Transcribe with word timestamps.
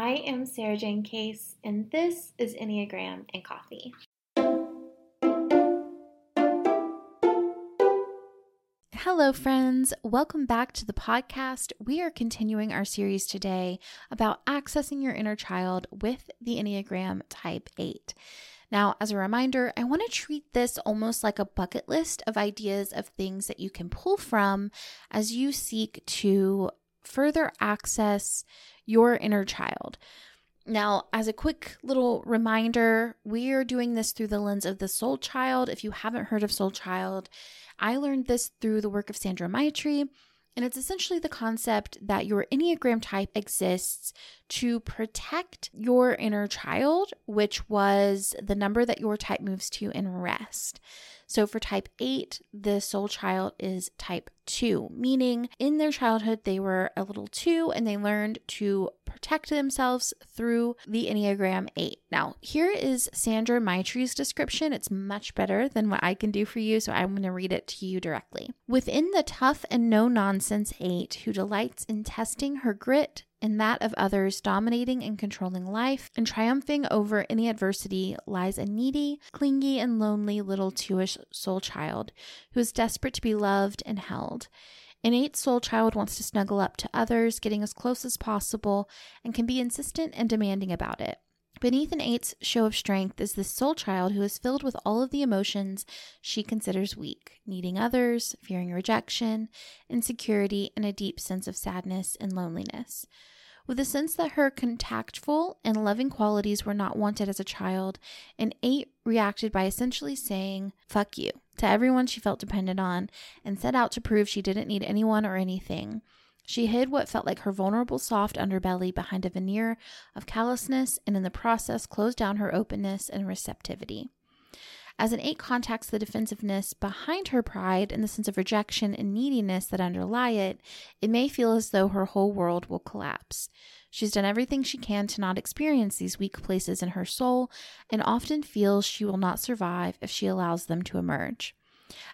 I 0.00 0.22
am 0.28 0.44
Sarajane 0.44 1.04
Case, 1.04 1.56
and 1.64 1.90
this 1.90 2.32
is 2.38 2.54
Enneagram 2.54 3.24
and 3.34 3.42
Coffee. 3.42 3.92
Hello, 8.94 9.32
friends. 9.32 9.92
Welcome 10.04 10.46
back 10.46 10.70
to 10.74 10.86
the 10.86 10.92
podcast. 10.92 11.72
We 11.80 12.00
are 12.00 12.12
continuing 12.12 12.72
our 12.72 12.84
series 12.84 13.26
today 13.26 13.80
about 14.08 14.46
accessing 14.46 15.02
your 15.02 15.14
inner 15.14 15.34
child 15.34 15.88
with 15.90 16.30
the 16.40 16.58
Enneagram 16.58 17.22
Type 17.28 17.68
8. 17.76 18.14
Now, 18.70 18.94
as 19.00 19.10
a 19.10 19.16
reminder, 19.16 19.72
I 19.76 19.82
want 19.82 20.02
to 20.04 20.12
treat 20.12 20.52
this 20.52 20.78
almost 20.78 21.24
like 21.24 21.40
a 21.40 21.44
bucket 21.44 21.88
list 21.88 22.22
of 22.24 22.36
ideas 22.36 22.92
of 22.92 23.08
things 23.08 23.48
that 23.48 23.58
you 23.58 23.68
can 23.68 23.88
pull 23.88 24.16
from 24.16 24.70
as 25.10 25.32
you 25.32 25.50
seek 25.50 26.04
to 26.06 26.70
further 27.08 27.50
access 27.60 28.44
your 28.86 29.16
inner 29.16 29.44
child. 29.44 29.98
Now, 30.66 31.04
as 31.12 31.26
a 31.26 31.32
quick 31.32 31.76
little 31.82 32.22
reminder, 32.26 33.16
we 33.24 33.52
are 33.52 33.64
doing 33.64 33.94
this 33.94 34.12
through 34.12 34.26
the 34.26 34.38
lens 34.38 34.66
of 34.66 34.78
the 34.78 34.88
soul 34.88 35.16
child. 35.16 35.70
If 35.70 35.82
you 35.82 35.92
haven't 35.92 36.26
heard 36.26 36.42
of 36.42 36.52
soul 36.52 36.70
child, 36.70 37.30
I 37.78 37.96
learned 37.96 38.26
this 38.26 38.50
through 38.60 38.82
the 38.82 38.90
work 38.90 39.08
of 39.08 39.16
Sandra 39.16 39.48
Maitri, 39.48 40.04
and 40.54 40.64
it's 40.64 40.76
essentially 40.76 41.18
the 41.18 41.28
concept 41.28 41.96
that 42.06 42.26
your 42.26 42.44
Enneagram 42.52 43.00
type 43.00 43.30
exists 43.34 44.12
to 44.48 44.80
protect 44.80 45.70
your 45.72 46.14
inner 46.14 46.46
child, 46.46 47.12
which 47.26 47.68
was 47.68 48.34
the 48.42 48.54
number 48.54 48.84
that 48.84 49.00
your 49.00 49.16
type 49.16 49.40
moves 49.40 49.68
to 49.70 49.90
in 49.90 50.08
rest. 50.08 50.80
So 51.26 51.46
for 51.46 51.60
type 51.60 51.90
8, 51.98 52.40
the 52.54 52.80
soul 52.80 53.06
child 53.06 53.52
is 53.58 53.90
type 53.98 54.30
2, 54.46 54.88
meaning 54.94 55.50
in 55.58 55.76
their 55.76 55.92
childhood 55.92 56.44
they 56.44 56.58
were 56.58 56.90
a 56.96 57.02
little 57.02 57.26
2 57.26 57.70
and 57.72 57.86
they 57.86 57.98
learned 57.98 58.38
to 58.46 58.88
protect 59.04 59.50
themselves 59.50 60.14
through 60.26 60.76
the 60.86 61.06
Enneagram 61.06 61.68
8. 61.76 61.98
Now, 62.10 62.36
here 62.40 62.70
is 62.70 63.10
Sandra 63.12 63.60
Maitri's 63.60 64.14
description. 64.14 64.72
It's 64.72 64.90
much 64.90 65.34
better 65.34 65.68
than 65.68 65.90
what 65.90 66.02
I 66.02 66.14
can 66.14 66.30
do 66.30 66.46
for 66.46 66.60
you, 66.60 66.80
so 66.80 66.92
I'm 66.92 67.10
going 67.10 67.22
to 67.24 67.30
read 67.30 67.52
it 67.52 67.66
to 67.68 67.86
you 67.86 68.00
directly. 68.00 68.48
Within 68.66 69.10
the 69.10 69.22
tough 69.22 69.66
and 69.70 69.90
no 69.90 70.08
nonsense 70.08 70.72
8 70.80 71.12
who 71.26 71.34
delights 71.34 71.84
in 71.84 72.04
testing 72.04 72.56
her 72.56 72.72
grit, 72.72 73.24
and 73.40 73.60
that 73.60 73.80
of 73.82 73.94
others 73.96 74.40
dominating 74.40 75.02
and 75.02 75.18
controlling 75.18 75.64
life 75.64 76.10
and 76.16 76.26
triumphing 76.26 76.86
over 76.90 77.26
any 77.28 77.48
adversity 77.48 78.16
lies 78.26 78.58
a 78.58 78.64
needy, 78.64 79.20
clingy, 79.32 79.78
and 79.78 79.98
lonely 79.98 80.40
little 80.40 80.70
two-ish 80.70 81.18
soul 81.32 81.60
child 81.60 82.12
who 82.52 82.60
is 82.60 82.72
desperate 82.72 83.14
to 83.14 83.22
be 83.22 83.34
loved 83.34 83.82
and 83.86 83.98
held. 83.98 84.48
Innate 85.04 85.36
soul 85.36 85.60
child 85.60 85.94
wants 85.94 86.16
to 86.16 86.24
snuggle 86.24 86.58
up 86.58 86.76
to 86.78 86.90
others, 86.92 87.38
getting 87.38 87.62
as 87.62 87.72
close 87.72 88.04
as 88.04 88.16
possible, 88.16 88.88
and 89.24 89.32
can 89.32 89.46
be 89.46 89.60
insistent 89.60 90.12
and 90.16 90.28
demanding 90.28 90.72
about 90.72 91.00
it. 91.00 91.18
Beneath 91.60 91.90
an 91.90 92.00
eight's 92.00 92.36
show 92.40 92.66
of 92.66 92.76
strength 92.76 93.20
is 93.20 93.32
this 93.32 93.50
soul 93.50 93.74
child 93.74 94.12
who 94.12 94.22
is 94.22 94.38
filled 94.38 94.62
with 94.62 94.76
all 94.84 95.02
of 95.02 95.10
the 95.10 95.22
emotions 95.22 95.84
she 96.20 96.44
considers 96.44 96.96
weak, 96.96 97.40
needing 97.46 97.76
others, 97.76 98.36
fearing 98.42 98.72
rejection, 98.72 99.48
insecurity, 99.88 100.70
and 100.76 100.84
a 100.84 100.92
deep 100.92 101.18
sense 101.18 101.48
of 101.48 101.56
sadness 101.56 102.16
and 102.20 102.32
loneliness. 102.32 103.06
With 103.66 103.80
a 103.80 103.84
sense 103.84 104.14
that 104.14 104.32
her 104.32 104.50
contactful 104.50 105.58
and 105.64 105.84
loving 105.84 106.10
qualities 106.10 106.64
were 106.64 106.74
not 106.74 106.96
wanted 106.96 107.28
as 107.28 107.40
a 107.40 107.44
child, 107.44 107.98
an 108.38 108.52
eight 108.62 108.92
reacted 109.04 109.50
by 109.50 109.66
essentially 109.66 110.14
saying, 110.14 110.72
fuck 110.86 111.18
you, 111.18 111.32
to 111.56 111.66
everyone 111.66 112.06
she 112.06 112.20
felt 112.20 112.38
dependent 112.38 112.78
on, 112.78 113.10
and 113.44 113.58
set 113.58 113.74
out 113.74 113.90
to 113.92 114.00
prove 114.00 114.28
she 114.28 114.42
didn't 114.42 114.68
need 114.68 114.84
anyone 114.84 115.26
or 115.26 115.36
anything. 115.36 116.02
She 116.48 116.64
hid 116.64 116.90
what 116.90 117.10
felt 117.10 117.26
like 117.26 117.40
her 117.40 117.52
vulnerable, 117.52 117.98
soft 117.98 118.36
underbelly 118.36 118.90
behind 118.94 119.26
a 119.26 119.28
veneer 119.28 119.76
of 120.16 120.24
callousness 120.24 120.98
and 121.06 121.14
in 121.14 121.22
the 121.22 121.30
process 121.30 121.84
closed 121.84 122.16
down 122.16 122.38
her 122.38 122.54
openness 122.54 123.10
and 123.10 123.28
receptivity. 123.28 124.08
As 124.98 125.12
an 125.12 125.20
eight 125.20 125.36
contacts 125.36 125.90
the 125.90 125.98
defensiveness 125.98 126.72
behind 126.72 127.28
her 127.28 127.42
pride 127.42 127.92
and 127.92 128.02
the 128.02 128.08
sense 128.08 128.28
of 128.28 128.38
rejection 128.38 128.94
and 128.94 129.12
neediness 129.12 129.66
that 129.66 129.78
underlie 129.78 130.30
it, 130.30 130.62
it 131.02 131.10
may 131.10 131.28
feel 131.28 131.52
as 131.52 131.68
though 131.68 131.88
her 131.88 132.06
whole 132.06 132.32
world 132.32 132.64
will 132.70 132.78
collapse. 132.78 133.50
She's 133.90 134.12
done 134.12 134.24
everything 134.24 134.62
she 134.62 134.78
can 134.78 135.06
to 135.08 135.20
not 135.20 135.36
experience 135.36 135.96
these 135.96 136.18
weak 136.18 136.42
places 136.42 136.82
in 136.82 136.90
her 136.90 137.04
soul 137.04 137.50
and 137.90 138.02
often 138.02 138.42
feels 138.42 138.86
she 138.86 139.04
will 139.04 139.18
not 139.18 139.38
survive 139.38 139.98
if 140.00 140.08
she 140.08 140.26
allows 140.26 140.64
them 140.64 140.80
to 140.84 140.96
emerge. 140.96 141.54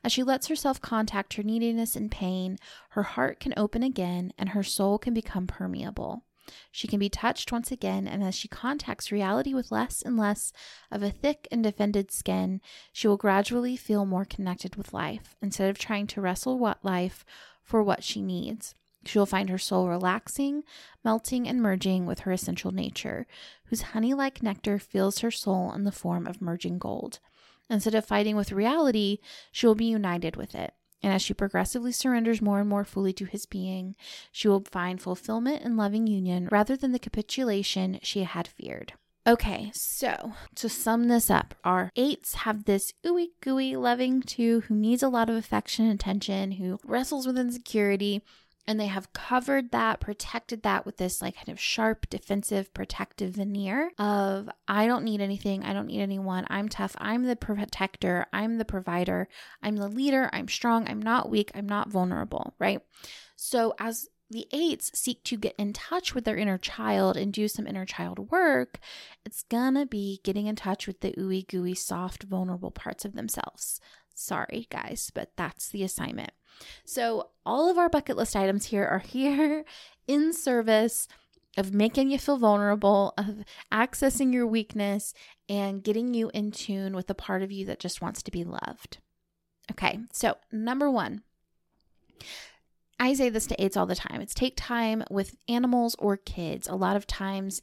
As 0.03 0.13
she 0.13 0.23
lets 0.23 0.49
herself 0.49 0.81
contact 0.81 1.35
her 1.35 1.43
neediness 1.43 1.97
and 1.97 2.11
pain, 2.11 2.59
her 2.91 3.03
heart 3.03 3.41
can 3.41 3.55
open 3.57 3.83
again 3.83 4.33
and 4.39 4.51
her 4.51 4.63
soul 4.63 4.99
can 4.99 5.15
become 5.15 5.47
permeable. 5.47 6.23
She 6.71 6.87
can 6.87 6.99
be 6.99 7.09
touched 7.09 7.53
once 7.53 7.73
again, 7.73 8.07
and 8.07 8.23
as 8.23 8.35
she 8.35 8.49
contacts 8.49 9.11
reality 9.11 9.55
with 9.55 9.73
less 9.73 10.03
and 10.03 10.17
less 10.17 10.53
of 10.91 11.03
a 11.03 11.11
thick 11.11 11.49
and 11.51 11.63
defended 11.63 12.11
skin, 12.13 12.61
she 12.93 13.09
will 13.09 13.17
gradually 13.17 13.77
feel 13.77 14.05
more 14.05 14.27
connected 14.27 14.77
with 14.77 14.93
life 14.93 15.37
instead 15.41 15.71
of 15.71 15.79
trying 15.79 16.07
to 16.09 16.21
wrestle 16.21 16.59
what 16.59 16.85
life 16.85 17.25
for 17.63 17.83
what 17.83 18.05
she 18.05 18.21
needs. 18.21 18.75
She 19.07 19.19
will 19.19 19.27
find 19.27 19.51
her 19.51 19.59
soul 19.59 19.89
relaxing, 19.89 20.65
melting, 21.05 21.49
and 21.49 21.61
merging 21.61 22.07
with 22.07 22.21
her 22.21 22.33
essential 22.33 22.73
nature, 22.73 23.27
whose 23.67 23.83
honey 23.83 24.15
like 24.15 24.43
nectar 24.43 24.79
fills 24.79 25.21
her 25.21 25.31
soul 25.31 25.73
in 25.73 25.85
the 25.85 25.93
form 25.93 26.27
of 26.27 26.41
merging 26.41 26.79
gold. 26.79 27.21
Instead 27.71 27.95
of 27.95 28.05
fighting 28.05 28.37
with 28.37 28.53
reality, 28.53 29.19
she 29.51 29.67
will 29.67 29.75
be 29.75 29.87
united 29.87 30.37
with 30.37 30.55
it. 30.55 30.75
And 31.03 31.13
as 31.13 31.21
she 31.21 31.35
progressively 31.35 31.93
surrenders 31.93 32.41
more 32.41 32.61
and 32.61 32.69
more 32.69 32.85
fully 32.85 33.13
to 33.15 33.27
his 33.27 33.45
being, 33.45 33.95
she 34.33 34.49
will 34.49 34.65
find 34.71 35.01
fulfillment 35.01 35.63
and 35.63 35.77
loving 35.77 36.07
union 36.07 36.49
rather 36.51 36.77
than 36.77 36.93
the 36.93 36.99
capitulation 36.99 37.99
she 38.03 38.23
had 38.23 38.49
feared. 38.49 38.95
Okay, 39.27 39.71
so 39.75 40.35
to 40.55 40.69
sum 40.69 41.09
this 41.09 41.31
up, 41.31 41.55
our 41.65 41.91
eights 41.97 42.35
have 42.35 42.65
this 42.65 42.93
ooey 43.07 43.29
gooey 43.41 43.75
loving 43.75 44.21
two 44.21 44.61
who 44.63 44.75
needs 44.75 45.03
a 45.03 45.09
lot 45.09 45.31
of 45.31 45.37
affection 45.37 45.87
and 45.87 45.95
attention, 45.95 46.53
who 46.53 46.79
wrestles 46.85 47.27
with 47.27 47.39
insecurity, 47.39 48.23
and 48.67 48.81
they 48.81 48.87
have 48.87 49.13
covered 49.13 49.71
that, 49.73 50.01
protected 50.01 50.63
that 50.63 50.87
with 50.87 50.97
this 50.97 51.21
like 51.21 51.37
kind 51.37 51.49
of 51.49 51.61
sharp, 51.61 52.09
defensive, 52.09 52.73
protective 52.73 53.33
veneer 53.33 53.91
of 53.99 54.49
I 54.67 54.87
don't 54.87 55.05
need 55.05 55.21
anything, 55.21 55.65
I 55.65 55.73
don't 55.73 55.87
need 55.87 56.01
anyone, 56.01 56.47
I'm 56.49 56.69
tough, 56.69 56.97
I'm 56.99 57.25
the 57.25 57.37
protector, 57.37 58.27
I'm 58.33 58.59
the 58.59 58.65
provider, 58.65 59.29
I'm 59.63 59.77
the 59.77 59.89
leader, 59.89 60.31
I'm 60.33 60.49
strong, 60.49 60.89
I'm 60.89 61.03
not 61.03 61.31
weak, 61.31 61.51
I'm 61.55 61.67
not 61.69 61.91
vulnerable, 61.91 62.55
right? 62.59 62.81
So 63.37 63.75
as 63.79 64.09
the 64.31 64.47
eights 64.53 64.91
seek 64.99 65.23
to 65.25 65.37
get 65.37 65.55
in 65.59 65.73
touch 65.73 66.15
with 66.15 66.25
their 66.25 66.37
inner 66.37 66.59
child 66.59 67.17
and 67.17 67.33
do 67.33 67.47
some 67.47 67.67
inner 67.67 67.85
child 67.85 68.31
work, 68.31 68.79
it's 69.25 69.45
gonna 69.45 69.85
be 69.85 70.21
getting 70.25 70.47
in 70.47 70.57
touch 70.57 70.87
with 70.87 71.01
the 71.01 71.13
ooey 71.13 71.47
gooey, 71.47 71.75
soft, 71.75 72.23
vulnerable 72.23 72.71
parts 72.71 73.05
of 73.05 73.15
themselves. 73.15 73.81
Sorry, 74.15 74.69
guys, 74.71 75.11
but 75.13 75.33
that's 75.37 75.69
the 75.69 75.83
assignment. 75.83 76.31
So, 76.85 77.31
all 77.47 77.71
of 77.71 77.79
our 77.79 77.89
bucket 77.89 78.17
list 78.17 78.37
items 78.37 78.67
here 78.67 78.85
are 78.85 78.99
here 79.07 79.65
in 80.07 80.33
service 80.33 81.09
of 81.57 81.73
making 81.73 82.11
you 82.11 82.19
feel 82.19 82.37
vulnerable, 82.37 83.15
of 83.17 83.45
accessing 83.73 84.33
your 84.33 84.47
weakness, 84.47 85.15
and 85.49 85.85
getting 85.85 86.15
you 86.15 86.31
in 86.35 86.51
tune 86.51 86.95
with 86.95 87.07
the 87.07 87.15
part 87.15 87.43
of 87.43 87.53
you 87.53 87.65
that 87.67 87.79
just 87.79 88.03
wants 88.03 88.23
to 88.23 88.31
be 88.31 88.45
loved. 88.45 88.99
Okay, 89.71 90.01
so 90.13 90.37
number 90.53 90.91
one, 90.91 91.23
I 92.99 93.15
say 93.15 93.29
this 93.29 93.47
to 93.47 93.63
eights 93.63 93.77
all 93.77 93.87
the 93.87 93.95
time 93.95 94.21
it's 94.21 94.35
take 94.35 94.55
time 94.57 95.05
with 95.11 95.37
animals 95.49 95.97
or 95.99 96.17
kids. 96.17 96.69
A 96.69 96.75
lot 96.75 96.97
of 96.97 97.07
times, 97.07 97.63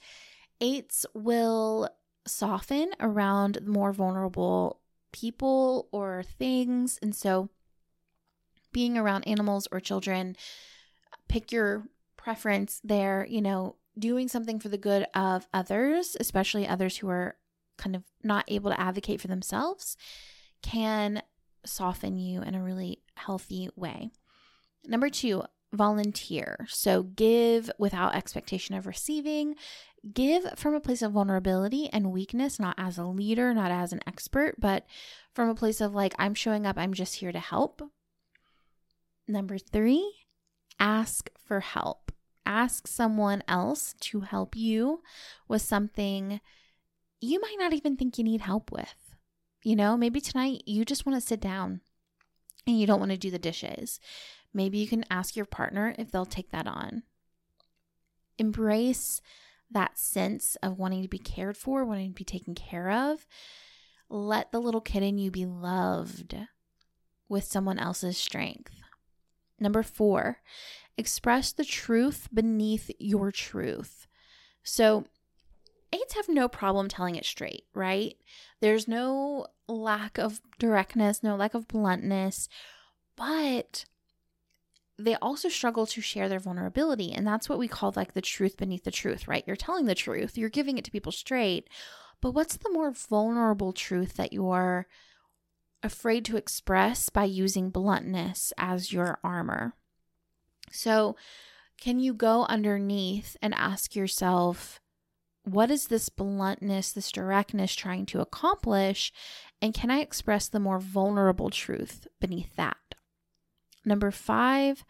eights 0.59 1.05
will 1.13 1.89
soften 2.25 2.91
around 2.99 3.65
more 3.65 3.91
vulnerable 3.91 4.79
people 5.11 5.87
or 5.91 6.23
things. 6.23 6.99
And 7.01 7.15
so, 7.15 7.49
being 8.71 8.97
around 8.97 9.27
animals 9.27 9.67
or 9.71 9.79
children, 9.79 10.35
pick 11.27 11.51
your 11.51 11.85
preference 12.17 12.79
there, 12.83 13.25
you 13.29 13.41
know, 13.41 13.75
doing 13.97 14.27
something 14.27 14.59
for 14.59 14.69
the 14.69 14.77
good 14.77 15.05
of 15.13 15.47
others, 15.53 16.15
especially 16.19 16.67
others 16.67 16.97
who 16.97 17.09
are 17.09 17.35
kind 17.77 17.95
of 17.95 18.03
not 18.23 18.45
able 18.47 18.71
to 18.71 18.79
advocate 18.79 19.19
for 19.19 19.27
themselves, 19.27 19.97
can 20.61 21.21
soften 21.65 22.17
you 22.17 22.41
in 22.41 22.55
a 22.55 22.63
really 22.63 23.01
healthy 23.15 23.69
way. 23.75 24.09
Number 24.85 25.09
two, 25.09 25.43
volunteer. 25.73 26.65
So 26.69 27.03
give 27.03 27.71
without 27.77 28.15
expectation 28.15 28.75
of 28.75 28.87
receiving. 28.87 29.55
Give 30.13 30.43
from 30.55 30.73
a 30.73 30.79
place 30.79 31.01
of 31.01 31.11
vulnerability 31.11 31.89
and 31.91 32.11
weakness, 32.11 32.59
not 32.59 32.75
as 32.77 32.97
a 32.97 33.05
leader, 33.05 33.53
not 33.53 33.71
as 33.71 33.93
an 33.93 34.01
expert, 34.07 34.55
but 34.59 34.85
from 35.33 35.49
a 35.49 35.55
place 35.55 35.79
of 35.79 35.93
like, 35.93 36.13
I'm 36.17 36.33
showing 36.33 36.65
up, 36.65 36.77
I'm 36.77 36.93
just 36.93 37.15
here 37.15 37.31
to 37.31 37.39
help. 37.39 37.81
Number 39.27 39.57
three, 39.57 40.25
ask 40.79 41.29
for 41.45 41.59
help. 41.59 42.11
Ask 42.45 42.87
someone 42.87 43.43
else 43.47 43.93
to 44.01 44.21
help 44.21 44.55
you 44.55 45.01
with 45.47 45.61
something 45.61 46.41
you 47.21 47.39
might 47.39 47.57
not 47.59 47.73
even 47.73 47.95
think 47.95 48.17
you 48.17 48.23
need 48.23 48.41
help 48.41 48.71
with. 48.71 49.15
You 49.63 49.75
know, 49.75 49.95
maybe 49.95 50.19
tonight 50.19 50.63
you 50.65 50.83
just 50.83 51.05
want 51.05 51.21
to 51.21 51.25
sit 51.25 51.39
down 51.39 51.81
and 52.65 52.79
you 52.79 52.87
don't 52.87 52.99
want 52.99 53.11
to 53.11 53.17
do 53.17 53.29
the 53.29 53.39
dishes. 53.39 53.99
Maybe 54.53 54.79
you 54.79 54.87
can 54.87 55.05
ask 55.09 55.35
your 55.35 55.45
partner 55.45 55.95
if 55.97 56.11
they'll 56.11 56.25
take 56.25 56.51
that 56.51 56.67
on. 56.67 57.03
Embrace 58.37 59.21
that 59.69 59.97
sense 59.97 60.57
of 60.63 60.77
wanting 60.77 61.03
to 61.03 61.07
be 61.07 61.19
cared 61.19 61.55
for, 61.55 61.85
wanting 61.85 62.09
to 62.09 62.15
be 62.15 62.25
taken 62.25 62.55
care 62.55 62.89
of. 62.89 63.25
Let 64.09 64.51
the 64.51 64.59
little 64.59 64.81
kid 64.81 65.03
in 65.03 65.17
you 65.17 65.31
be 65.31 65.45
loved 65.45 66.35
with 67.29 67.43
someone 67.43 67.79
else's 67.79 68.17
strength. 68.17 68.73
Number 69.61 69.83
four, 69.83 70.39
express 70.97 71.53
the 71.53 71.63
truth 71.63 72.27
beneath 72.33 72.89
your 72.99 73.31
truth. 73.31 74.07
So, 74.63 75.05
eights 75.93 76.15
have 76.15 76.27
no 76.27 76.47
problem 76.47 76.87
telling 76.87 77.15
it 77.15 77.25
straight, 77.25 77.65
right? 77.73 78.15
There's 78.59 78.87
no 78.87 79.47
lack 79.67 80.17
of 80.17 80.41
directness, 80.59 81.21
no 81.23 81.35
lack 81.35 81.53
of 81.53 81.67
bluntness, 81.67 82.49
but 83.15 83.85
they 84.97 85.15
also 85.15 85.49
struggle 85.49 85.85
to 85.85 86.01
share 86.01 86.27
their 86.27 86.39
vulnerability. 86.39 87.11
And 87.11 87.25
that's 87.25 87.47
what 87.47 87.59
we 87.59 87.67
call 87.67 87.93
like 87.95 88.13
the 88.13 88.21
truth 88.21 88.57
beneath 88.57 88.83
the 88.83 88.91
truth, 88.91 89.27
right? 89.27 89.43
You're 89.45 89.55
telling 89.55 89.85
the 89.85 89.95
truth, 89.95 90.37
you're 90.37 90.49
giving 90.49 90.77
it 90.77 90.85
to 90.85 90.91
people 90.91 91.11
straight. 91.11 91.69
But 92.19 92.31
what's 92.31 92.57
the 92.57 92.71
more 92.71 92.91
vulnerable 92.91 93.73
truth 93.73 94.15
that 94.15 94.33
you're 94.33 94.87
afraid 95.83 96.25
to 96.25 96.37
express 96.37 97.09
by 97.09 97.23
using 97.23 97.69
bluntness 97.69 98.53
as 98.57 98.93
your 98.93 99.19
armor? 99.23 99.73
So, 100.71 101.15
can 101.79 101.99
you 101.99 102.13
go 102.13 102.45
underneath 102.45 103.35
and 103.41 103.53
ask 103.55 103.95
yourself, 103.95 104.79
what 105.43 105.71
is 105.71 105.87
this 105.87 106.09
bluntness, 106.09 106.91
this 106.91 107.11
directness 107.11 107.73
trying 107.73 108.05
to 108.07 108.21
accomplish? 108.21 109.11
And 109.61 109.73
can 109.73 109.89
I 109.89 109.99
express 109.99 110.47
the 110.47 110.59
more 110.59 110.79
vulnerable 110.79 111.49
truth 111.49 112.07
beneath 112.19 112.55
that? 112.55 112.77
Number 113.83 114.11
five, 114.11 114.85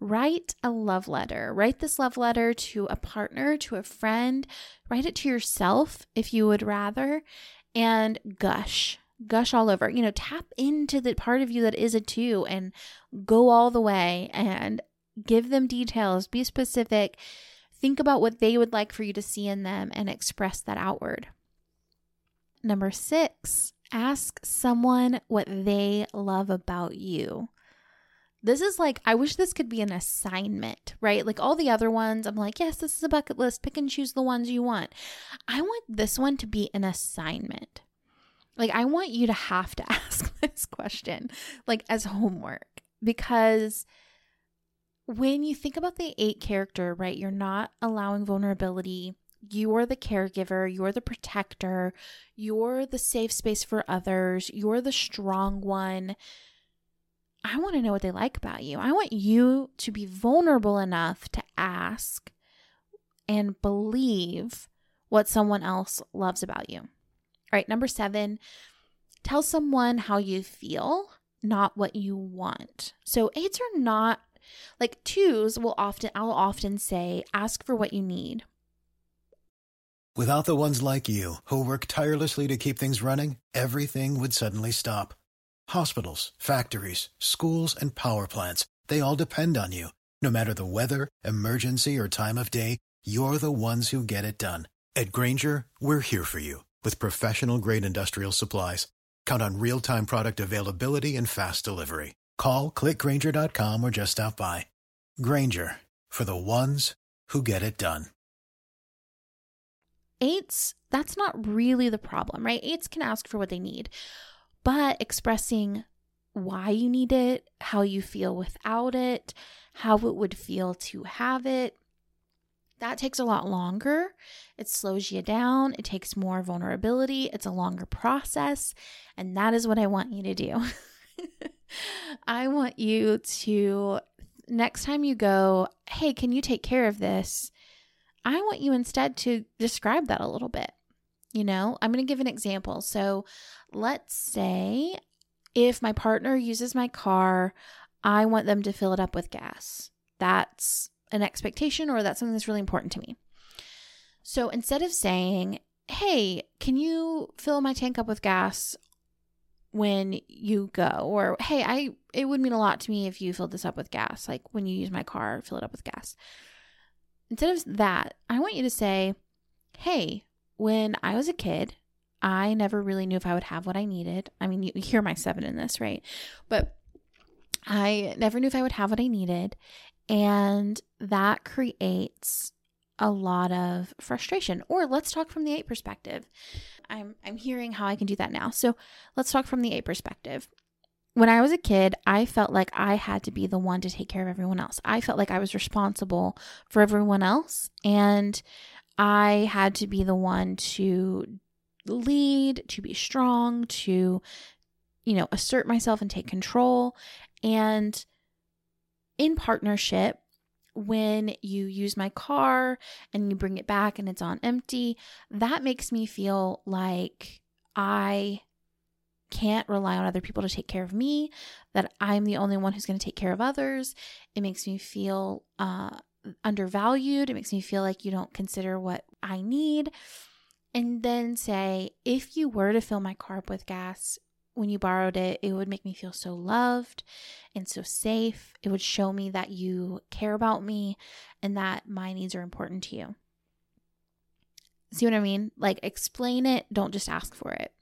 write 0.00 0.54
a 0.62 0.70
love 0.70 1.08
letter. 1.08 1.52
Write 1.52 1.80
this 1.80 1.98
love 1.98 2.16
letter 2.16 2.54
to 2.54 2.86
a 2.86 2.96
partner, 2.96 3.56
to 3.58 3.76
a 3.76 3.82
friend. 3.82 4.46
Write 4.88 5.06
it 5.06 5.16
to 5.16 5.28
yourself 5.28 6.06
if 6.14 6.32
you 6.32 6.46
would 6.46 6.62
rather, 6.62 7.22
and 7.74 8.20
gush. 8.38 9.00
Gush 9.26 9.54
all 9.54 9.70
over. 9.70 9.88
You 9.88 10.02
know, 10.02 10.10
tap 10.10 10.46
into 10.56 11.00
the 11.00 11.14
part 11.14 11.42
of 11.42 11.50
you 11.50 11.62
that 11.62 11.74
is 11.74 11.94
a 11.94 12.00
two 12.00 12.44
and 12.48 12.72
go 13.24 13.48
all 13.48 13.70
the 13.70 13.80
way 13.80 14.30
and 14.32 14.82
give 15.24 15.48
them 15.48 15.66
details. 15.66 16.28
Be 16.28 16.44
specific. 16.44 17.16
Think 17.72 18.00
about 18.00 18.20
what 18.20 18.40
they 18.40 18.58
would 18.58 18.72
like 18.72 18.92
for 18.92 19.02
you 19.02 19.12
to 19.12 19.22
see 19.22 19.46
in 19.48 19.62
them 19.62 19.90
and 19.94 20.08
express 20.08 20.60
that 20.62 20.78
outward. 20.78 21.28
Number 22.62 22.90
six, 22.90 23.72
ask 23.92 24.40
someone 24.44 25.20
what 25.28 25.46
they 25.46 26.06
love 26.12 26.50
about 26.50 26.96
you. 26.96 27.48
This 28.42 28.60
is 28.60 28.78
like, 28.78 29.00
I 29.04 29.14
wish 29.14 29.36
this 29.36 29.52
could 29.52 29.68
be 29.68 29.80
an 29.80 29.92
assignment, 29.92 30.94
right? 31.00 31.26
Like 31.26 31.40
all 31.40 31.56
the 31.56 31.70
other 31.70 31.90
ones, 31.90 32.26
I'm 32.26 32.36
like, 32.36 32.60
yes, 32.60 32.76
this 32.76 32.96
is 32.96 33.02
a 33.02 33.08
bucket 33.08 33.38
list. 33.38 33.62
Pick 33.62 33.76
and 33.76 33.90
choose 33.90 34.12
the 34.12 34.22
ones 34.22 34.50
you 34.50 34.62
want. 34.62 34.94
I 35.48 35.62
want 35.62 35.84
this 35.88 36.18
one 36.18 36.36
to 36.38 36.46
be 36.46 36.70
an 36.72 36.84
assignment. 36.84 37.80
Like, 38.56 38.70
I 38.70 38.84
want 38.84 39.10
you 39.10 39.26
to 39.26 39.32
have 39.32 39.74
to 39.76 39.84
ask 39.92 40.38
this 40.40 40.66
question, 40.66 41.30
like 41.66 41.84
as 41.88 42.04
homework, 42.04 42.82
because 43.02 43.86
when 45.06 45.42
you 45.44 45.54
think 45.54 45.76
about 45.76 45.96
the 45.96 46.14
eight 46.18 46.40
character, 46.40 46.94
right, 46.94 47.16
you're 47.16 47.30
not 47.30 47.72
allowing 47.80 48.24
vulnerability. 48.24 49.14
You're 49.48 49.86
the 49.86 49.94
caregiver, 49.94 50.72
you're 50.72 50.90
the 50.90 51.00
protector, 51.00 51.92
you're 52.34 52.84
the 52.84 52.98
safe 52.98 53.30
space 53.30 53.62
for 53.62 53.84
others, 53.86 54.50
you're 54.52 54.80
the 54.80 54.90
strong 54.90 55.60
one 55.60 56.16
I 57.48 57.58
want 57.58 57.74
to 57.74 57.82
know 57.82 57.92
what 57.92 58.02
they 58.02 58.10
like 58.10 58.36
about 58.36 58.64
you. 58.64 58.78
I 58.78 58.90
want 58.90 59.12
you 59.12 59.70
to 59.76 59.92
be 59.92 60.04
vulnerable 60.04 60.78
enough 60.78 61.28
to 61.30 61.42
ask 61.56 62.32
and 63.28 63.60
believe 63.62 64.68
what 65.10 65.28
someone 65.28 65.62
else 65.62 66.02
loves 66.12 66.42
about 66.42 66.68
you. 66.68 66.88
All 67.52 67.56
right, 67.58 67.68
number 67.68 67.86
seven, 67.86 68.38
tell 69.22 69.42
someone 69.42 69.98
how 69.98 70.18
you 70.18 70.42
feel, 70.42 71.10
not 71.42 71.76
what 71.76 71.96
you 71.96 72.16
want. 72.16 72.92
So, 73.04 73.30
eights 73.36 73.60
are 73.60 73.78
not 73.78 74.20
like 74.78 75.02
twos 75.04 75.58
will 75.58 75.74
often, 75.76 76.10
I'll 76.14 76.30
often 76.30 76.78
say, 76.78 77.24
ask 77.34 77.64
for 77.64 77.74
what 77.74 77.92
you 77.92 78.02
need. 78.02 78.44
Without 80.16 80.44
the 80.46 80.56
ones 80.56 80.82
like 80.82 81.08
you 81.08 81.36
who 81.46 81.64
work 81.64 81.86
tirelessly 81.86 82.46
to 82.48 82.56
keep 82.56 82.78
things 82.78 83.02
running, 83.02 83.36
everything 83.54 84.18
would 84.18 84.32
suddenly 84.32 84.70
stop 84.70 85.14
Hospitals, 85.70 86.32
factories, 86.38 87.10
schools, 87.18 87.74
and 87.74 87.94
power 87.94 88.26
plants, 88.26 88.66
they 88.86 89.00
all 89.00 89.16
depend 89.16 89.56
on 89.56 89.72
you. 89.72 89.88
No 90.22 90.30
matter 90.30 90.54
the 90.54 90.64
weather, 90.64 91.08
emergency, 91.24 91.98
or 91.98 92.08
time 92.08 92.38
of 92.38 92.50
day, 92.50 92.78
you're 93.04 93.38
the 93.38 93.52
ones 93.52 93.90
who 93.90 94.02
get 94.02 94.24
it 94.24 94.38
done. 94.38 94.68
At 94.94 95.12
Grainger, 95.12 95.66
we're 95.80 96.00
here 96.00 96.24
for 96.24 96.38
you 96.38 96.62
with 96.86 96.98
professional 96.98 97.58
grade 97.58 97.84
industrial 97.84 98.32
supplies. 98.32 98.86
Count 99.26 99.42
on 99.42 99.58
real 99.58 99.80
time 99.80 100.06
product 100.06 100.40
availability 100.40 101.16
and 101.16 101.28
fast 101.28 101.66
delivery. 101.66 102.14
Call 102.38 102.70
clickgrainger.com 102.70 103.84
or 103.84 103.90
just 103.90 104.12
stop 104.12 104.38
by. 104.38 104.68
Grainger 105.20 105.76
for 106.08 106.24
the 106.24 106.42
ones 106.58 106.94
who 107.32 107.42
get 107.42 107.62
it 107.62 107.76
done. 107.76 108.06
Eights, 110.22 110.74
that's 110.90 111.14
not 111.14 111.46
really 111.46 111.90
the 111.90 111.98
problem, 111.98 112.46
right? 112.46 112.60
Eights 112.62 112.88
can 112.88 113.02
ask 113.02 113.28
for 113.28 113.36
what 113.36 113.50
they 113.50 113.58
need 113.58 113.90
but 114.66 114.96
expressing 115.00 115.84
why 116.32 116.70
you 116.70 116.90
need 116.90 117.12
it, 117.12 117.48
how 117.60 117.82
you 117.82 118.02
feel 118.02 118.34
without 118.34 118.96
it, 118.96 119.32
how 119.74 119.96
it 119.96 120.16
would 120.16 120.36
feel 120.36 120.74
to 120.74 121.04
have 121.04 121.46
it. 121.46 121.76
That 122.78 122.98
takes 122.98 123.18
a 123.18 123.24
lot 123.24 123.48
longer. 123.48 124.08
It 124.58 124.68
slows 124.68 125.10
you 125.10 125.22
down. 125.22 125.74
It 125.78 125.84
takes 125.84 126.16
more 126.16 126.42
vulnerability. 126.42 127.30
It's 127.32 127.46
a 127.46 127.50
longer 127.50 127.86
process. 127.86 128.74
And 129.16 129.36
that 129.36 129.54
is 129.54 129.66
what 129.66 129.78
I 129.78 129.86
want 129.86 130.12
you 130.12 130.22
to 130.22 130.34
do. 130.34 130.62
I 132.26 132.48
want 132.48 132.78
you 132.78 133.18
to, 133.18 134.00
next 134.48 134.84
time 134.84 135.04
you 135.04 135.14
go, 135.14 135.68
hey, 135.88 136.12
can 136.12 136.32
you 136.32 136.42
take 136.42 136.62
care 136.62 136.86
of 136.86 136.98
this? 136.98 137.50
I 138.24 138.40
want 138.42 138.60
you 138.60 138.72
instead 138.72 139.16
to 139.18 139.44
describe 139.58 140.08
that 140.08 140.20
a 140.20 140.28
little 140.28 140.48
bit. 140.48 140.72
You 141.32 141.44
know, 141.44 141.78
I'm 141.80 141.92
going 141.92 142.04
to 142.04 142.10
give 142.10 142.20
an 142.20 142.26
example. 142.26 142.80
So 142.80 143.24
let's 143.72 144.14
say 144.14 144.96
if 145.54 145.80
my 145.80 145.92
partner 145.92 146.36
uses 146.36 146.74
my 146.74 146.88
car, 146.88 147.54
I 148.04 148.26
want 148.26 148.46
them 148.46 148.62
to 148.62 148.72
fill 148.72 148.92
it 148.92 149.00
up 149.00 149.14
with 149.14 149.30
gas. 149.30 149.90
That's 150.18 150.90
an 151.12 151.22
expectation 151.22 151.90
or 151.90 152.02
that's 152.02 152.18
something 152.18 152.32
that's 152.32 152.48
really 152.48 152.60
important 152.60 152.92
to 152.92 153.00
me. 153.00 153.16
So 154.22 154.48
instead 154.48 154.82
of 154.82 154.92
saying, 154.92 155.60
hey, 155.88 156.42
can 156.58 156.76
you 156.76 157.32
fill 157.38 157.60
my 157.60 157.72
tank 157.72 157.98
up 157.98 158.06
with 158.06 158.22
gas 158.22 158.76
when 159.70 160.18
you 160.26 160.70
go? 160.72 161.02
Or 161.04 161.36
hey, 161.40 161.62
I 161.62 161.90
it 162.12 162.24
would 162.24 162.40
mean 162.40 162.52
a 162.52 162.58
lot 162.58 162.80
to 162.80 162.90
me 162.90 163.06
if 163.06 163.20
you 163.20 163.32
filled 163.32 163.52
this 163.52 163.64
up 163.64 163.76
with 163.76 163.90
gas, 163.90 164.28
like 164.28 164.42
when 164.52 164.66
you 164.66 164.76
use 164.76 164.90
my 164.90 165.02
car, 165.02 165.42
fill 165.44 165.58
it 165.58 165.64
up 165.64 165.72
with 165.72 165.84
gas. 165.84 166.16
Instead 167.30 167.56
of 167.56 167.76
that, 167.76 168.14
I 168.28 168.40
want 168.40 168.54
you 168.54 168.62
to 168.62 168.70
say, 168.70 169.14
hey, 169.78 170.24
when 170.56 170.96
I 171.02 171.14
was 171.14 171.28
a 171.28 171.32
kid, 171.32 171.74
I 172.22 172.54
never 172.54 172.82
really 172.82 173.06
knew 173.06 173.16
if 173.16 173.26
I 173.26 173.34
would 173.34 173.44
have 173.44 173.66
what 173.66 173.76
I 173.76 173.84
needed. 173.84 174.30
I 174.40 174.46
mean, 174.46 174.62
you 174.62 174.72
hear 174.76 175.02
my 175.02 175.14
seven 175.14 175.44
in 175.44 175.56
this, 175.56 175.80
right? 175.80 176.02
But 176.48 176.76
I 177.66 178.14
never 178.16 178.40
knew 178.40 178.46
if 178.46 178.54
I 178.54 178.62
would 178.62 178.72
have 178.72 178.90
what 178.90 179.00
I 179.00 179.08
needed. 179.08 179.56
And 180.08 180.80
that 181.00 181.44
creates 181.44 182.52
a 182.98 183.10
lot 183.10 183.52
of 183.52 183.94
frustration. 184.00 184.62
Or 184.68 184.86
let's 184.86 185.10
talk 185.10 185.30
from 185.30 185.44
the 185.44 185.52
eight 185.52 185.66
perspective. 185.66 186.26
I'm 186.88 187.16
I'm 187.24 187.36
hearing 187.36 187.72
how 187.72 187.86
I 187.86 187.96
can 187.96 188.06
do 188.06 188.16
that 188.16 188.32
now. 188.32 188.50
So 188.50 188.76
let's 189.16 189.32
talk 189.32 189.46
from 189.46 189.62
the 189.62 189.72
eight 189.72 189.84
perspective. 189.84 190.48
When 191.14 191.28
I 191.30 191.40
was 191.40 191.50
a 191.50 191.58
kid, 191.58 191.94
I 192.06 192.26
felt 192.26 192.52
like 192.52 192.70
I 192.74 192.96
had 192.96 193.22
to 193.22 193.30
be 193.30 193.46
the 193.46 193.58
one 193.58 193.80
to 193.80 193.90
take 193.90 194.08
care 194.08 194.22
of 194.22 194.28
everyone 194.28 194.60
else. 194.60 194.80
I 194.84 195.00
felt 195.00 195.18
like 195.18 195.30
I 195.30 195.38
was 195.38 195.54
responsible 195.54 196.36
for 196.68 196.82
everyone 196.82 197.22
else. 197.22 197.70
And 197.82 198.40
I 198.98 199.48
had 199.50 199.74
to 199.76 199.86
be 199.86 200.04
the 200.04 200.14
one 200.14 200.56
to 200.56 201.38
lead, 201.86 202.64
to 202.68 202.82
be 202.82 202.92
strong, 202.92 203.64
to, 203.66 204.20
you 205.04 205.14
know, 205.14 205.28
assert 205.32 205.66
myself 205.66 206.02
and 206.02 206.10
take 206.10 206.26
control. 206.26 206.94
And 207.42 208.04
in 209.18 209.36
partnership, 209.36 210.18
when 210.74 211.34
you 211.40 211.66
use 211.66 211.96
my 211.96 212.10
car 212.10 212.78
and 213.12 213.30
you 213.30 213.36
bring 213.36 213.56
it 213.56 213.66
back 213.66 213.98
and 213.98 214.08
it's 214.08 214.20
on 214.20 214.38
empty, 214.42 214.96
that 215.30 215.64
makes 215.64 215.90
me 215.90 216.04
feel 216.04 216.60
like 216.66 217.40
I 217.74 218.40
can't 219.30 219.68
rely 219.68 219.96
on 219.96 220.04
other 220.04 220.20
people 220.20 220.42
to 220.42 220.48
take 220.48 220.68
care 220.68 220.84
of 220.84 220.92
me, 220.92 221.30
that 221.74 221.92
I'm 222.00 222.24
the 222.24 222.36
only 222.36 222.56
one 222.56 222.72
who's 222.72 222.86
going 222.86 222.98
to 222.98 223.04
take 223.04 223.16
care 223.16 223.32
of 223.32 223.40
others. 223.40 223.94
It 224.34 224.42
makes 224.42 224.66
me 224.66 224.78
feel 224.78 225.44
uh, 225.58 225.98
undervalued. 226.44 227.30
It 227.30 227.34
makes 227.34 227.52
me 227.52 227.60
feel 227.60 227.82
like 227.82 228.04
you 228.04 228.10
don't 228.10 228.32
consider 228.34 228.78
what 228.78 229.04
I 229.22 229.40
need. 229.40 229.90
And 230.74 231.02
then 231.02 231.36
say, 231.36 231.90
if 232.04 232.36
you 232.36 232.48
were 232.48 232.72
to 232.72 232.80
fill 232.80 233.00
my 233.00 233.14
car 233.14 233.38
up 233.38 233.48
with 233.48 233.66
gas 233.66 234.18
when 234.56 234.70
you 234.70 234.78
borrowed 234.78 235.16
it, 235.16 235.38
it 235.42 235.52
would 235.52 235.68
make 235.68 235.84
me 235.84 235.92
feel 235.92 236.12
so 236.12 236.34
loved 236.34 237.02
and 237.54 237.68
so 237.68 237.82
safe. 237.82 238.54
It 238.62 238.70
would 238.70 238.80
show 238.80 239.12
me 239.12 239.30
that 239.30 239.50
you 239.50 240.00
care 240.10 240.34
about 240.34 240.64
me 240.64 240.96
and 241.42 241.56
that 241.56 241.88
my 241.88 242.12
needs 242.12 242.34
are 242.34 242.40
important 242.40 242.82
to 242.84 242.96
you. 242.96 243.14
See 244.92 245.04
what 245.04 245.14
I 245.14 245.20
mean? 245.20 245.50
Like, 245.58 245.80
explain 245.82 246.46
it, 246.46 246.64
don't 246.72 246.92
just 246.92 247.08
ask 247.08 247.34
for 247.34 247.52
it. 247.52 247.72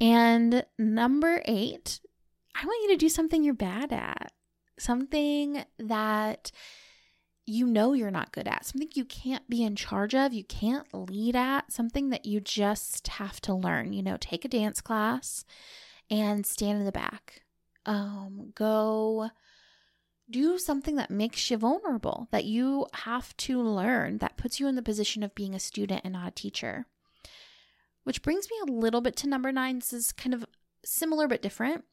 And 0.00 0.64
number 0.78 1.42
eight, 1.44 2.00
I 2.54 2.64
want 2.64 2.82
you 2.82 2.90
to 2.90 2.96
do 2.96 3.08
something 3.08 3.42
you're 3.42 3.54
bad 3.54 3.92
at, 3.92 4.32
something 4.78 5.64
that 5.78 6.52
you 7.50 7.66
know 7.66 7.92
you're 7.92 8.10
not 8.10 8.32
good 8.32 8.46
at, 8.46 8.64
something 8.64 8.88
you 8.94 9.04
can't 9.04 9.48
be 9.50 9.64
in 9.64 9.74
charge 9.74 10.14
of, 10.14 10.32
you 10.32 10.44
can't 10.44 10.86
lead 10.92 11.34
at, 11.34 11.72
something 11.72 12.10
that 12.10 12.24
you 12.24 12.40
just 12.40 13.08
have 13.08 13.40
to 13.42 13.52
learn. 13.52 13.92
You 13.92 14.02
know, 14.02 14.16
take 14.18 14.44
a 14.44 14.48
dance 14.48 14.80
class 14.80 15.44
and 16.08 16.46
stand 16.46 16.78
in 16.78 16.84
the 16.84 16.92
back. 16.92 17.42
Um, 17.84 18.52
go 18.54 19.30
do 20.30 20.58
something 20.58 20.94
that 20.94 21.10
makes 21.10 21.50
you 21.50 21.56
vulnerable, 21.56 22.28
that 22.30 22.44
you 22.44 22.86
have 22.92 23.36
to 23.38 23.60
learn, 23.60 24.18
that 24.18 24.36
puts 24.36 24.60
you 24.60 24.68
in 24.68 24.76
the 24.76 24.82
position 24.82 25.24
of 25.24 25.34
being 25.34 25.54
a 25.54 25.60
student 25.60 26.02
and 26.04 26.12
not 26.12 26.28
a 26.28 26.30
teacher. 26.30 26.86
Which 28.04 28.22
brings 28.22 28.48
me 28.48 28.56
a 28.62 28.72
little 28.72 29.00
bit 29.00 29.16
to 29.16 29.28
number 29.28 29.50
nine. 29.50 29.80
This 29.80 29.92
is 29.92 30.12
kind 30.12 30.34
of 30.34 30.46
similar 30.84 31.26
but 31.26 31.42
different. 31.42 31.84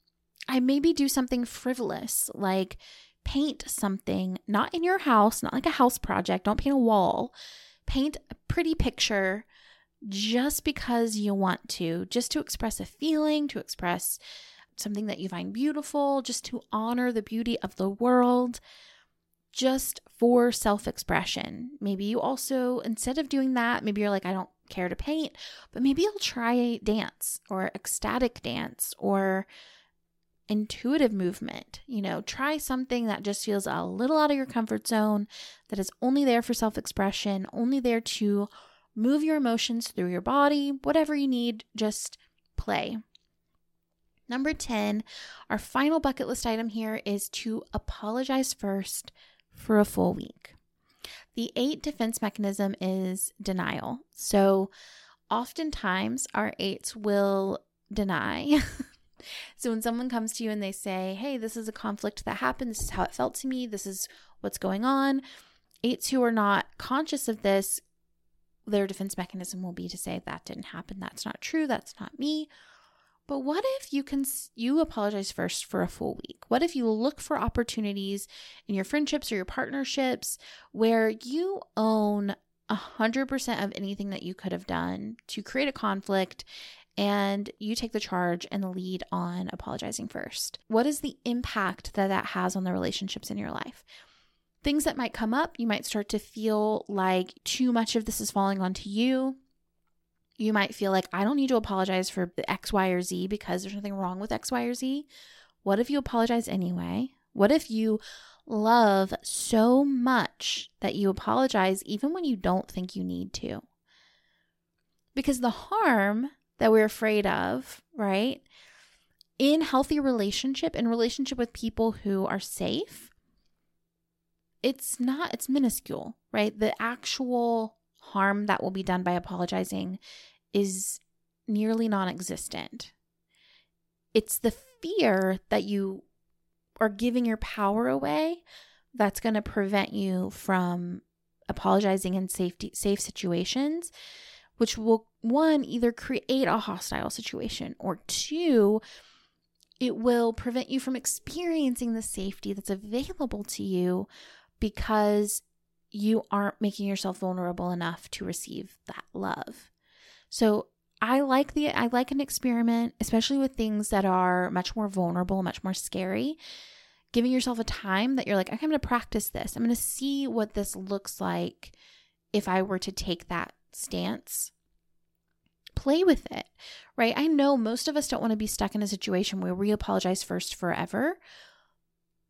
I 0.47 0.59
maybe 0.59 0.93
do 0.93 1.09
something 1.09 1.45
frivolous, 1.45 2.29
like 2.33 2.77
paint 3.27 3.65
something, 3.67 4.39
not 4.47 4.73
in 4.73 4.85
your 4.85 4.99
house, 4.99 5.43
not 5.43 5.51
like 5.51 5.65
a 5.65 5.71
house 5.71 5.97
project. 5.97 6.45
Don't 6.45 6.61
paint 6.61 6.73
a 6.73 6.77
wall. 6.77 7.33
Paint 7.85 8.15
a 8.31 8.35
pretty 8.47 8.73
picture 8.73 9.45
just 10.07 10.63
because 10.63 11.17
you 11.17 11.33
want 11.33 11.67
to, 11.67 12.05
just 12.05 12.31
to 12.31 12.39
express 12.39 12.79
a 12.79 12.85
feeling, 12.85 13.49
to 13.49 13.59
express 13.59 14.17
something 14.77 15.07
that 15.07 15.19
you 15.19 15.27
find 15.27 15.51
beautiful, 15.51 16.21
just 16.21 16.45
to 16.45 16.61
honor 16.71 17.11
the 17.11 17.21
beauty 17.21 17.59
of 17.59 17.75
the 17.75 17.89
world, 17.89 18.61
just 19.51 19.99
for 20.17 20.53
self 20.53 20.87
expression. 20.87 21.71
Maybe 21.81 22.05
you 22.05 22.21
also, 22.21 22.79
instead 22.79 23.17
of 23.17 23.27
doing 23.27 23.55
that, 23.55 23.83
maybe 23.83 23.99
you're 23.99 24.09
like, 24.09 24.25
I 24.25 24.31
don't 24.31 24.49
care 24.69 24.87
to 24.87 24.95
paint, 24.95 25.35
but 25.73 25.83
maybe 25.83 26.03
you'll 26.03 26.13
try 26.21 26.79
dance 26.81 27.41
or 27.49 27.71
ecstatic 27.75 28.41
dance 28.41 28.93
or 28.97 29.47
intuitive 30.49 31.13
movement. 31.13 31.81
You 31.87 32.01
know, 32.01 32.21
try 32.21 32.57
something 32.57 33.07
that 33.07 33.23
just 33.23 33.43
feels 33.43 33.67
a 33.67 33.83
little 33.83 34.17
out 34.17 34.31
of 34.31 34.37
your 34.37 34.45
comfort 34.45 34.87
zone, 34.87 35.27
that 35.69 35.79
is 35.79 35.91
only 36.01 36.23
there 36.25 36.41
for 36.41 36.53
self 36.53 36.77
expression, 36.77 37.47
only 37.53 37.79
there 37.79 38.01
to 38.01 38.47
move 38.95 39.23
your 39.23 39.35
emotions 39.35 39.89
through 39.89 40.09
your 40.09 40.21
body, 40.21 40.71
whatever 40.83 41.15
you 41.15 41.27
need, 41.27 41.63
just 41.75 42.17
play. 42.55 42.97
Number 44.29 44.53
10, 44.53 45.03
our 45.49 45.57
final 45.57 45.99
bucket 45.99 46.27
list 46.27 46.45
item 46.45 46.69
here 46.69 47.01
is 47.05 47.29
to 47.29 47.63
apologize 47.73 48.53
first 48.53 49.11
for 49.53 49.79
a 49.79 49.85
full 49.85 50.13
week. 50.13 50.55
The 51.35 51.51
eight 51.55 51.81
defense 51.81 52.21
mechanism 52.21 52.75
is 52.81 53.31
denial. 53.41 53.99
So 54.13 54.69
oftentimes 55.29 56.27
our 56.33 56.53
eights 56.59 56.95
will 56.95 57.59
deny 57.93 58.59
So 59.55 59.69
when 59.69 59.81
someone 59.81 60.09
comes 60.09 60.33
to 60.33 60.43
you 60.43 60.51
and 60.51 60.61
they 60.61 60.71
say, 60.71 61.17
Hey, 61.19 61.37
this 61.37 61.57
is 61.57 61.67
a 61.67 61.73
conflict 61.73 62.25
that 62.25 62.37
happened, 62.37 62.71
this 62.71 62.81
is 62.81 62.89
how 62.91 63.03
it 63.03 63.13
felt 63.13 63.35
to 63.35 63.47
me, 63.47 63.67
this 63.67 63.85
is 63.85 64.07
what's 64.41 64.57
going 64.57 64.85
on, 64.85 65.21
eights 65.83 66.09
who 66.09 66.23
are 66.23 66.31
not 66.31 66.65
conscious 66.77 67.27
of 67.27 67.41
this, 67.41 67.79
their 68.65 68.87
defense 68.87 69.17
mechanism 69.17 69.61
will 69.61 69.71
be 69.73 69.87
to 69.89 69.97
say, 69.97 70.21
That 70.25 70.45
didn't 70.45 70.65
happen, 70.65 70.99
that's 70.99 71.25
not 71.25 71.41
true, 71.41 71.67
that's 71.67 71.93
not 71.99 72.19
me. 72.19 72.49
But 73.27 73.39
what 73.39 73.65
if 73.79 73.91
you 73.91 74.03
can 74.03 74.23
you 74.55 74.79
apologize 74.79 75.33
first 75.33 75.65
for 75.65 75.81
a 75.81 75.87
full 75.87 76.15
week? 76.15 76.43
What 76.47 76.63
if 76.63 76.75
you 76.75 76.89
look 76.89 77.19
for 77.19 77.37
opportunities 77.37 78.25
in 78.67 78.75
your 78.75 78.85
friendships 78.85 79.31
or 79.31 79.35
your 79.35 79.45
partnerships 79.45 80.37
where 80.71 81.09
you 81.09 81.61
own 81.75 82.35
100% 82.69 83.63
of 83.63 83.71
anything 83.75 84.09
that 84.11 84.23
you 84.23 84.33
could 84.33 84.53
have 84.53 84.67
done 84.67 85.17
to 85.27 85.43
create 85.43 85.67
a 85.67 85.73
conflict 85.73 86.45
and 86.97 87.51
you 87.59 87.75
take 87.75 87.91
the 87.91 87.99
charge 87.99 88.47
and 88.51 88.63
the 88.63 88.69
lead 88.69 89.03
on 89.11 89.49
apologizing 89.53 90.07
first. 90.07 90.57
What 90.67 90.87
is 90.87 91.01
the 91.01 91.17
impact 91.25 91.93
that 91.93 92.07
that 92.07 92.27
has 92.27 92.55
on 92.55 92.63
the 92.63 92.71
relationships 92.71 93.29
in 93.29 93.37
your 93.37 93.51
life? 93.51 93.85
Things 94.63 94.83
that 94.85 94.97
might 94.97 95.13
come 95.13 95.33
up, 95.33 95.59
you 95.59 95.67
might 95.67 95.85
start 95.85 96.09
to 96.09 96.19
feel 96.19 96.85
like 96.87 97.33
too 97.43 97.71
much 97.71 97.95
of 97.95 98.05
this 98.05 98.19
is 98.19 98.31
falling 98.31 98.59
onto 98.59 98.89
you. 98.89 99.35
You 100.37 100.53
might 100.53 100.75
feel 100.75 100.91
like, 100.91 101.07
I 101.13 101.23
don't 101.23 101.35
need 101.35 101.49
to 101.49 101.55
apologize 101.55 102.09
for 102.09 102.31
X, 102.47 102.73
Y, 102.73 102.87
or 102.89 103.01
Z 103.01 103.27
because 103.27 103.61
there's 103.61 103.75
nothing 103.75 103.93
wrong 103.93 104.19
with 104.19 104.31
X, 104.31 104.51
Y, 104.51 104.63
or 104.63 104.73
Z. 104.73 105.05
What 105.63 105.79
if 105.79 105.89
you 105.89 105.99
apologize 105.99 106.47
anyway? 106.47 107.09
What 107.33 107.51
if 107.51 107.69
you 107.69 107.99
love 108.47 109.13
so 109.21 109.85
much 109.85 110.71
that 110.79 110.95
you 110.95 111.09
apologize 111.09 111.83
even 111.85 112.13
when 112.13 112.23
you 112.23 112.35
don't 112.35 112.69
think 112.69 112.95
you 112.95 113.03
need 113.03 113.33
to? 113.33 113.61
Because 115.13 115.39
the 115.39 115.49
harm 115.49 116.29
that 116.59 116.71
we're 116.71 116.85
afraid 116.85 117.25
of, 117.25 117.81
right? 117.95 118.41
In 119.39 119.61
healthy 119.61 119.99
relationship, 119.99 120.75
in 120.75 120.87
relationship 120.87 121.37
with 121.37 121.53
people 121.53 121.91
who 121.91 122.25
are 122.25 122.39
safe, 122.39 123.11
it's 124.63 124.99
not, 124.99 125.33
it's 125.33 125.47
minuscule, 125.47 126.17
right? 126.31 126.57
The 126.57 126.73
actual 126.81 127.77
harm 127.99 128.47
that 128.47 128.63
will 128.63 128.71
be 128.71 128.83
done 128.83 129.03
by 129.03 129.11
apologizing 129.11 129.99
is 130.53 130.99
nearly 131.47 131.87
non 131.87 132.07
existent. 132.07 132.93
It's 134.13 134.39
the 134.39 134.53
fear 134.81 135.39
that 135.49 135.63
you 135.63 136.03
are 136.79 136.89
giving 136.89 137.25
your 137.25 137.37
power 137.37 137.87
away 137.87 138.37
that's 138.93 139.19
going 139.19 139.35
to 139.35 139.41
prevent 139.41 139.93
you 139.93 140.29
from 140.31 141.01
apologizing 141.49 142.15
in 142.15 142.27
safety 142.27 142.71
safe 142.73 142.99
situations 142.99 143.91
which 144.57 144.77
will 144.77 145.07
one 145.21 145.63
either 145.63 145.91
create 145.91 146.47
a 146.47 146.57
hostile 146.57 147.09
situation 147.09 147.75
or 147.79 147.99
two 148.07 148.81
it 149.79 149.95
will 149.95 150.33
prevent 150.33 150.69
you 150.69 150.79
from 150.79 150.95
experiencing 150.95 151.93
the 151.93 152.01
safety 152.01 152.53
that's 152.53 152.69
available 152.69 153.43
to 153.43 153.63
you 153.63 154.07
because 154.59 155.43
you 155.91 156.23
aren't 156.31 156.59
making 156.59 156.87
yourself 156.87 157.19
vulnerable 157.19 157.71
enough 157.71 158.09
to 158.11 158.25
receive 158.25 158.77
that 158.87 159.03
love. 159.13 159.69
So 160.29 160.67
I 161.01 161.21
like 161.21 161.53
the 161.53 161.69
I 161.69 161.87
like 161.91 162.11
an 162.11 162.19
experiment, 162.19 162.95
especially 162.99 163.37
with 163.37 163.55
things 163.55 163.89
that 163.89 164.03
are 164.03 164.49
much 164.49 164.75
more 164.75 164.87
vulnerable, 164.87 165.43
much 165.43 165.63
more 165.63 165.73
scary. 165.73 166.37
Giving 167.13 167.31
yourself 167.31 167.59
a 167.59 167.63
time 167.63 168.15
that 168.15 168.27
you're 168.27 168.35
like, 168.35 168.49
okay, 168.49 168.59
I'm 168.61 168.69
going 168.69 168.79
to 168.79 168.87
practice 168.87 169.29
this. 169.29 169.55
I'm 169.55 169.63
going 169.63 169.73
to 169.73 169.81
see 169.81 170.27
what 170.27 170.53
this 170.53 170.75
looks 170.75 171.21
like 171.21 171.71
if 172.33 172.47
I 172.47 172.61
were 172.61 172.79
to 172.79 172.91
take 172.91 173.29
that 173.29 173.53
stance 173.71 174.51
play 175.77 176.03
with 176.03 176.29
it, 176.31 176.47
right? 176.97 177.13
I 177.15 177.27
know 177.27 177.55
most 177.55 177.87
of 177.87 177.95
us 177.95 178.07
don't 178.07 178.19
want 178.21 178.31
to 178.31 178.37
be 178.37 178.47
stuck 178.47 178.73
in 178.73 178.81
a 178.81 178.87
situation 178.87 179.39
where 179.39 179.53
we 179.53 179.71
apologize 179.71 180.23
first 180.23 180.55
forever, 180.55 181.19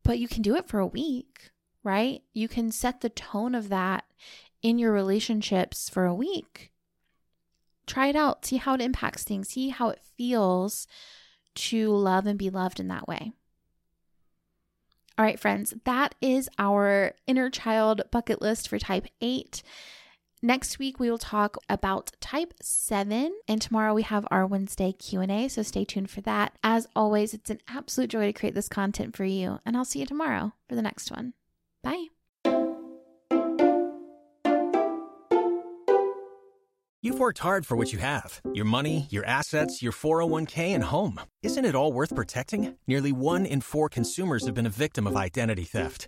but 0.04 0.20
you 0.20 0.28
can 0.28 0.42
do 0.42 0.56
it 0.56 0.68
for 0.68 0.80
a 0.80 0.86
week, 0.86 1.50
right? 1.84 2.22
You 2.34 2.48
can 2.48 2.72
set 2.72 3.02
the 3.02 3.10
tone 3.10 3.56
of 3.56 3.70
that 3.70 4.04
in 4.62 4.78
your 4.78 4.92
relationships 4.92 5.90
for 5.90 6.06
a 6.06 6.14
week. 6.14 6.72
Try 7.86 8.08
it 8.08 8.18
out, 8.18 8.46
see 8.46 8.58
how 8.58 8.74
it 8.76 8.82
impacts 8.82 9.24
things, 9.24 9.50
see 9.50 9.70
how 9.70 9.90
it 9.90 10.02
feels 10.18 10.86
to 11.56 11.90
love 11.90 12.28
and 12.28 12.38
be 12.38 12.50
loved 12.50 12.82
in 12.82 12.90
that 12.90 13.08
way. 13.08 13.32
All 15.18 15.26
right, 15.26 15.40
friends, 15.40 15.74
that 15.86 16.14
is 16.22 16.50
our 16.60 17.14
inner 17.26 17.50
child 17.50 18.02
bucket 18.12 18.42
list 18.42 18.68
for 18.68 18.78
type 18.78 19.08
8. 19.20 19.64
Next 20.42 20.78
week 20.78 21.00
we 21.00 21.10
will 21.10 21.18
talk 21.18 21.58
about 21.68 22.12
type 22.22 22.54
7 22.62 23.34
and 23.48 23.62
tomorrow 23.62 23.94
we 23.94 24.04
have 24.04 24.28
our 24.30 24.46
Wednesday 24.46 24.92
Q&A, 24.92 25.48
so 25.48 25.64
stay 25.64 25.84
tuned 25.84 26.12
for 26.12 26.22
that. 26.22 26.56
As 26.64 26.88
always, 26.96 27.34
it's 27.34 27.50
an 27.50 27.60
absolute 27.68 28.12
joy 28.12 28.28
to 28.28 28.34
create 28.34 28.54
this 28.54 28.70
content 28.70 29.16
for 29.16 29.26
you, 29.26 29.60
and 29.66 29.76
I'll 29.76 29.86
see 29.86 30.00
you 30.00 30.06
tomorrow 30.06 30.54
for 30.70 30.76
the 30.76 30.84
next 30.84 31.10
one. 31.10 31.34
Bye. 31.84 32.08
You've 37.02 37.20
worked 37.20 37.40
hard 37.40 37.66
for 37.66 37.78
what 37.78 37.94
you 37.94 38.00
have 38.00 38.42
your 38.54 38.66
money, 38.66 39.08
your 39.10 39.26
assets, 39.26 39.82
your 39.82 39.92
401k, 39.92 40.76
and 40.76 40.84
home. 40.84 41.20
Isn't 41.42 41.66
it 41.66 41.74
all 41.74 41.94
worth 41.94 42.14
protecting? 42.14 42.76
Nearly 42.86 43.12
one 43.12 43.46
in 43.46 43.62
four 43.62 43.90
consumers 43.90 44.46
have 44.46 44.54
been 44.54 44.66
a 44.68 44.70
victim 44.86 45.08
of 45.08 45.16
identity 45.16 45.64
theft. 45.64 46.08